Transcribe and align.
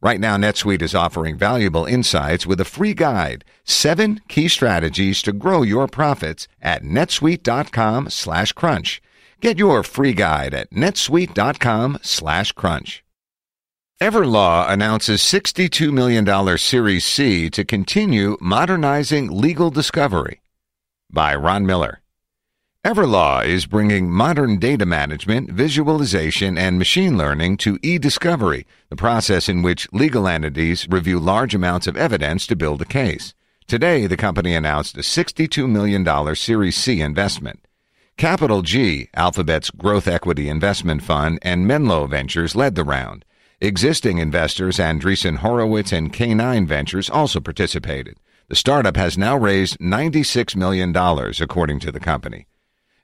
Right 0.00 0.20
now, 0.20 0.36
NetSuite 0.36 0.82
is 0.82 0.94
offering 0.94 1.36
valuable 1.36 1.84
insights 1.84 2.46
with 2.46 2.60
a 2.60 2.64
free 2.64 2.94
guide, 2.94 3.44
seven 3.64 4.20
key 4.28 4.46
strategies 4.46 5.22
to 5.22 5.32
grow 5.32 5.62
your 5.62 5.88
profits 5.88 6.46
at 6.62 6.84
netsuite.com 6.84 8.08
slash 8.08 8.52
crunch. 8.52 9.02
Get 9.40 9.58
your 9.58 9.82
free 9.82 10.12
guide 10.12 10.54
at 10.54 10.70
netsuite.com 10.70 11.98
slash 12.02 12.52
crunch. 12.52 13.04
Everlaw 14.00 14.70
announces 14.70 15.20
$62 15.22 15.92
million 15.92 16.58
Series 16.58 17.04
C 17.04 17.50
to 17.50 17.64
continue 17.64 18.36
modernizing 18.40 19.36
legal 19.36 19.70
discovery. 19.70 20.40
By 21.10 21.34
Ron 21.34 21.66
Miller. 21.66 22.02
Everlaw 22.84 23.44
is 23.44 23.66
bringing 23.66 24.08
modern 24.08 24.60
data 24.60 24.86
management, 24.86 25.50
visualization, 25.50 26.56
and 26.56 26.78
machine 26.78 27.18
learning 27.18 27.56
to 27.56 27.76
e-discovery, 27.82 28.68
the 28.88 28.94
process 28.94 29.48
in 29.48 29.62
which 29.62 29.92
legal 29.92 30.28
entities 30.28 30.86
review 30.88 31.18
large 31.18 31.56
amounts 31.56 31.88
of 31.88 31.96
evidence 31.96 32.46
to 32.46 32.54
build 32.54 32.80
a 32.80 32.84
case. 32.84 33.34
Today, 33.66 34.06
the 34.06 34.16
company 34.16 34.54
announced 34.54 34.96
a 34.96 35.00
$62 35.00 35.68
million 35.68 36.34
Series 36.36 36.76
C 36.76 37.00
investment. 37.00 37.66
CapitalG, 38.16 39.08
Alphabet's 39.12 39.70
growth 39.70 40.06
equity 40.06 40.48
investment 40.48 41.02
fund, 41.02 41.40
and 41.42 41.66
Menlo 41.66 42.06
Ventures 42.06 42.54
led 42.54 42.76
the 42.76 42.84
round. 42.84 43.24
Existing 43.60 44.18
investors 44.18 44.78
Andreessen 44.78 45.38
Horowitz 45.38 45.92
and 45.92 46.12
K9 46.12 46.68
Ventures 46.68 47.10
also 47.10 47.40
participated. 47.40 48.18
The 48.48 48.56
startup 48.56 48.96
has 48.96 49.18
now 49.18 49.36
raised 49.36 49.78
$96 49.80 50.54
million, 50.54 50.96
according 50.96 51.80
to 51.80 51.90
the 51.90 52.00
company. 52.00 52.46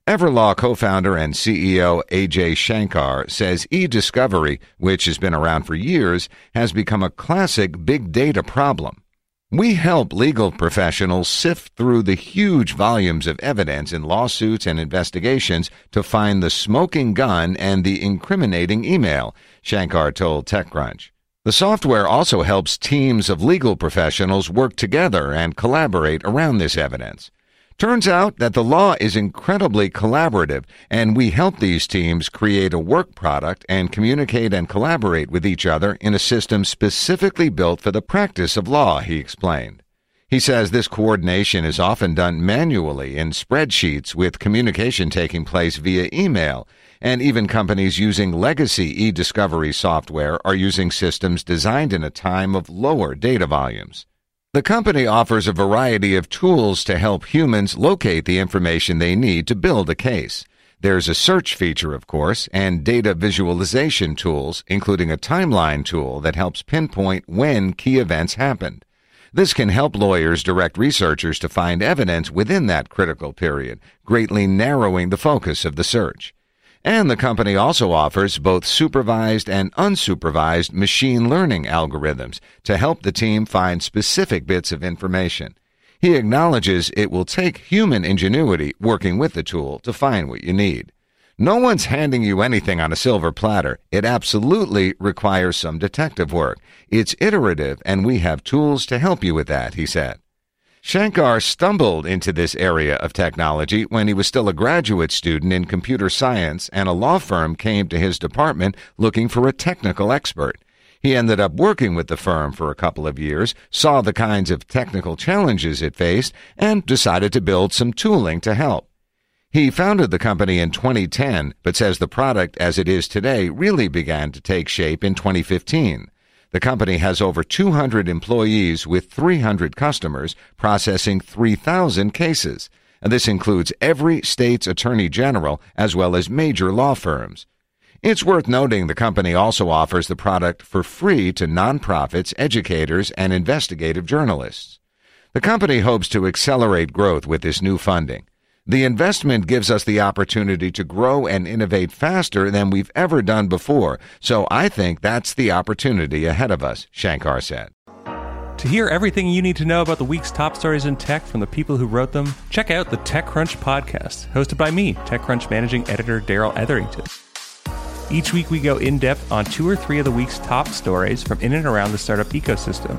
Everlaw 0.06 0.54
co-founder 0.54 1.16
and 1.16 1.32
CEO 1.32 2.02
AJ 2.10 2.58
Shankar 2.58 3.26
says 3.26 3.66
e-discovery, 3.70 4.60
which 4.76 5.06
has 5.06 5.16
been 5.16 5.32
around 5.32 5.62
for 5.62 5.74
years, 5.74 6.28
has 6.54 6.74
become 6.74 7.02
a 7.02 7.08
classic 7.08 7.86
big 7.86 8.12
data 8.12 8.42
problem. 8.42 9.02
We 9.50 9.76
help 9.76 10.12
legal 10.12 10.52
professionals 10.52 11.28
sift 11.28 11.74
through 11.76 12.02
the 12.02 12.16
huge 12.16 12.74
volumes 12.74 13.26
of 13.26 13.40
evidence 13.40 13.94
in 13.94 14.02
lawsuits 14.02 14.66
and 14.66 14.78
investigations 14.78 15.70
to 15.92 16.02
find 16.02 16.42
the 16.42 16.50
smoking 16.50 17.14
gun 17.14 17.56
and 17.56 17.82
the 17.82 18.04
incriminating 18.04 18.84
email, 18.84 19.34
Shankar 19.62 20.12
told 20.12 20.44
TechCrunch. 20.44 21.12
The 21.46 21.52
software 21.52 22.06
also 22.06 22.42
helps 22.42 22.76
teams 22.76 23.30
of 23.30 23.42
legal 23.42 23.74
professionals 23.74 24.50
work 24.50 24.76
together 24.76 25.32
and 25.32 25.56
collaborate 25.56 26.22
around 26.24 26.58
this 26.58 26.76
evidence. 26.76 27.30
Turns 27.76 28.06
out 28.06 28.38
that 28.38 28.54
the 28.54 28.62
law 28.62 28.94
is 29.00 29.16
incredibly 29.16 29.90
collaborative, 29.90 30.64
and 30.88 31.16
we 31.16 31.30
help 31.30 31.58
these 31.58 31.88
teams 31.88 32.28
create 32.28 32.72
a 32.72 32.78
work 32.78 33.16
product 33.16 33.66
and 33.68 33.90
communicate 33.90 34.54
and 34.54 34.68
collaborate 34.68 35.28
with 35.28 35.44
each 35.44 35.66
other 35.66 35.98
in 36.00 36.14
a 36.14 36.20
system 36.20 36.64
specifically 36.64 37.48
built 37.48 37.80
for 37.80 37.90
the 37.90 38.00
practice 38.00 38.56
of 38.56 38.68
law, 38.68 39.00
he 39.00 39.18
explained. 39.18 39.82
He 40.28 40.38
says 40.38 40.70
this 40.70 40.86
coordination 40.86 41.64
is 41.64 41.80
often 41.80 42.14
done 42.14 42.46
manually 42.46 43.18
in 43.18 43.30
spreadsheets 43.30 44.14
with 44.14 44.38
communication 44.38 45.10
taking 45.10 45.44
place 45.44 45.76
via 45.76 46.08
email, 46.12 46.68
and 47.00 47.20
even 47.20 47.48
companies 47.48 47.98
using 47.98 48.30
legacy 48.30 49.04
e-discovery 49.04 49.72
software 49.72 50.38
are 50.46 50.54
using 50.54 50.92
systems 50.92 51.42
designed 51.42 51.92
in 51.92 52.04
a 52.04 52.10
time 52.10 52.54
of 52.54 52.70
lower 52.70 53.16
data 53.16 53.48
volumes. 53.48 54.06
The 54.54 54.62
company 54.62 55.04
offers 55.04 55.48
a 55.48 55.52
variety 55.52 56.14
of 56.14 56.28
tools 56.28 56.84
to 56.84 56.96
help 56.96 57.24
humans 57.24 57.76
locate 57.76 58.24
the 58.24 58.38
information 58.38 59.00
they 59.00 59.16
need 59.16 59.48
to 59.48 59.56
build 59.56 59.90
a 59.90 59.96
case. 59.96 60.44
There's 60.80 61.08
a 61.08 61.14
search 61.16 61.56
feature, 61.56 61.92
of 61.92 62.06
course, 62.06 62.48
and 62.52 62.84
data 62.84 63.14
visualization 63.14 64.14
tools, 64.14 64.62
including 64.68 65.10
a 65.10 65.16
timeline 65.16 65.84
tool 65.84 66.20
that 66.20 66.36
helps 66.36 66.62
pinpoint 66.62 67.24
when 67.26 67.72
key 67.72 67.98
events 67.98 68.34
happened. 68.34 68.84
This 69.32 69.52
can 69.54 69.70
help 69.70 69.96
lawyers 69.96 70.44
direct 70.44 70.78
researchers 70.78 71.40
to 71.40 71.48
find 71.48 71.82
evidence 71.82 72.30
within 72.30 72.66
that 72.66 72.90
critical 72.90 73.32
period, 73.32 73.80
greatly 74.04 74.46
narrowing 74.46 75.10
the 75.10 75.16
focus 75.16 75.64
of 75.64 75.74
the 75.74 75.82
search. 75.82 76.32
And 76.84 77.10
the 77.10 77.16
company 77.16 77.56
also 77.56 77.92
offers 77.92 78.36
both 78.36 78.66
supervised 78.66 79.48
and 79.48 79.72
unsupervised 79.72 80.72
machine 80.74 81.30
learning 81.30 81.64
algorithms 81.64 82.40
to 82.64 82.76
help 82.76 83.02
the 83.02 83.12
team 83.12 83.46
find 83.46 83.82
specific 83.82 84.46
bits 84.46 84.70
of 84.70 84.84
information. 84.84 85.56
He 85.98 86.14
acknowledges 86.14 86.90
it 86.94 87.10
will 87.10 87.24
take 87.24 87.58
human 87.58 88.04
ingenuity 88.04 88.74
working 88.78 89.16
with 89.16 89.32
the 89.32 89.42
tool 89.42 89.78
to 89.78 89.94
find 89.94 90.28
what 90.28 90.44
you 90.44 90.52
need. 90.52 90.92
No 91.38 91.56
one's 91.56 91.86
handing 91.86 92.22
you 92.22 92.42
anything 92.42 92.80
on 92.80 92.92
a 92.92 92.96
silver 92.96 93.32
platter. 93.32 93.78
It 93.90 94.04
absolutely 94.04 94.92
requires 95.00 95.56
some 95.56 95.78
detective 95.78 96.34
work. 96.34 96.58
It's 96.90 97.16
iterative, 97.18 97.80
and 97.86 98.04
we 98.04 98.18
have 98.18 98.44
tools 98.44 98.84
to 98.86 98.98
help 98.98 99.24
you 99.24 99.34
with 99.34 99.48
that, 99.48 99.74
he 99.74 99.86
said. 99.86 100.20
Shankar 100.86 101.40
stumbled 101.40 102.04
into 102.04 102.30
this 102.30 102.54
area 102.56 102.96
of 102.96 103.14
technology 103.14 103.84
when 103.84 104.06
he 104.06 104.12
was 104.12 104.26
still 104.26 104.50
a 104.50 104.52
graduate 104.52 105.10
student 105.10 105.50
in 105.50 105.64
computer 105.64 106.10
science, 106.10 106.68
and 106.74 106.86
a 106.86 106.92
law 106.92 107.18
firm 107.18 107.56
came 107.56 107.88
to 107.88 107.98
his 107.98 108.18
department 108.18 108.76
looking 108.98 109.26
for 109.26 109.48
a 109.48 109.52
technical 109.54 110.12
expert. 110.12 110.58
He 111.00 111.16
ended 111.16 111.40
up 111.40 111.54
working 111.54 111.94
with 111.94 112.08
the 112.08 112.18
firm 112.18 112.52
for 112.52 112.70
a 112.70 112.74
couple 112.74 113.06
of 113.06 113.18
years, 113.18 113.54
saw 113.70 114.02
the 114.02 114.12
kinds 114.12 114.50
of 114.50 114.68
technical 114.68 115.16
challenges 115.16 115.80
it 115.80 115.96
faced, 115.96 116.34
and 116.58 116.84
decided 116.84 117.32
to 117.32 117.40
build 117.40 117.72
some 117.72 117.94
tooling 117.94 118.42
to 118.42 118.54
help. 118.54 118.86
He 119.50 119.70
founded 119.70 120.10
the 120.10 120.18
company 120.18 120.58
in 120.58 120.70
2010, 120.70 121.54
but 121.62 121.76
says 121.76 121.96
the 121.96 122.08
product 122.08 122.58
as 122.58 122.76
it 122.78 122.90
is 122.90 123.08
today 123.08 123.48
really 123.48 123.88
began 123.88 124.32
to 124.32 124.40
take 124.40 124.68
shape 124.68 125.02
in 125.02 125.14
2015. 125.14 126.10
The 126.50 126.60
company 126.60 126.98
has 126.98 127.20
over 127.20 127.42
200 127.42 128.08
employees 128.08 128.86
with 128.86 129.10
300 129.10 129.76
customers 129.76 130.36
processing 130.56 131.20
3,000 131.20 132.12
cases. 132.12 132.70
And 133.02 133.12
this 133.12 133.28
includes 133.28 133.72
every 133.80 134.22
state's 134.22 134.66
attorney 134.66 135.08
general 135.08 135.60
as 135.76 135.94
well 135.94 136.16
as 136.16 136.30
major 136.30 136.72
law 136.72 136.94
firms. 136.94 137.46
It's 138.02 138.22
worth 138.22 138.46
noting 138.46 138.86
the 138.86 138.94
company 138.94 139.34
also 139.34 139.70
offers 139.70 140.08
the 140.08 140.16
product 140.16 140.62
for 140.62 140.82
free 140.82 141.32
to 141.34 141.46
nonprofits, 141.46 142.34
educators, 142.36 143.10
and 143.12 143.32
investigative 143.32 144.04
journalists. 144.04 144.78
The 145.32 145.40
company 145.40 145.80
hopes 145.80 146.08
to 146.10 146.26
accelerate 146.26 146.92
growth 146.92 147.26
with 147.26 147.42
this 147.42 147.60
new 147.60 147.78
funding. 147.78 148.26
The 148.66 148.84
investment 148.84 149.46
gives 149.46 149.70
us 149.70 149.84
the 149.84 150.00
opportunity 150.00 150.72
to 150.72 150.84
grow 150.84 151.26
and 151.26 151.46
innovate 151.46 151.92
faster 151.92 152.50
than 152.50 152.70
we've 152.70 152.90
ever 152.94 153.20
done 153.20 153.46
before, 153.46 154.00
so 154.20 154.46
I 154.50 154.70
think 154.70 155.02
that's 155.02 155.34
the 155.34 155.50
opportunity 155.50 156.24
ahead 156.24 156.50
of 156.50 156.64
us, 156.64 156.86
Shankar 156.90 157.42
said. 157.42 157.72
To 158.56 158.68
hear 158.68 158.88
everything 158.88 159.28
you 159.28 159.42
need 159.42 159.56
to 159.56 159.66
know 159.66 159.82
about 159.82 159.98
the 159.98 160.04
week's 160.04 160.30
top 160.30 160.56
stories 160.56 160.86
in 160.86 160.96
tech 160.96 161.26
from 161.26 161.40
the 161.40 161.46
people 161.46 161.76
who 161.76 161.86
wrote 161.86 162.12
them, 162.12 162.34
check 162.48 162.70
out 162.70 162.90
the 162.90 162.96
TechCrunch 162.96 163.58
podcast, 163.58 164.32
hosted 164.32 164.56
by 164.56 164.70
me, 164.70 164.94
TechCrunch 164.94 165.50
managing 165.50 165.86
editor 165.90 166.20
Darrell 166.20 166.56
Etherington. 166.56 167.04
Each 168.10 168.32
week 168.32 168.50
we 168.50 168.60
go 168.60 168.78
in 168.78 168.98
depth 168.98 169.30
on 169.30 169.44
two 169.44 169.68
or 169.68 169.76
three 169.76 169.98
of 169.98 170.06
the 170.06 170.10
week's 170.10 170.38
top 170.38 170.68
stories 170.68 171.22
from 171.22 171.38
in 171.40 171.52
and 171.52 171.66
around 171.66 171.92
the 171.92 171.98
startup 171.98 172.28
ecosystem. 172.28 172.98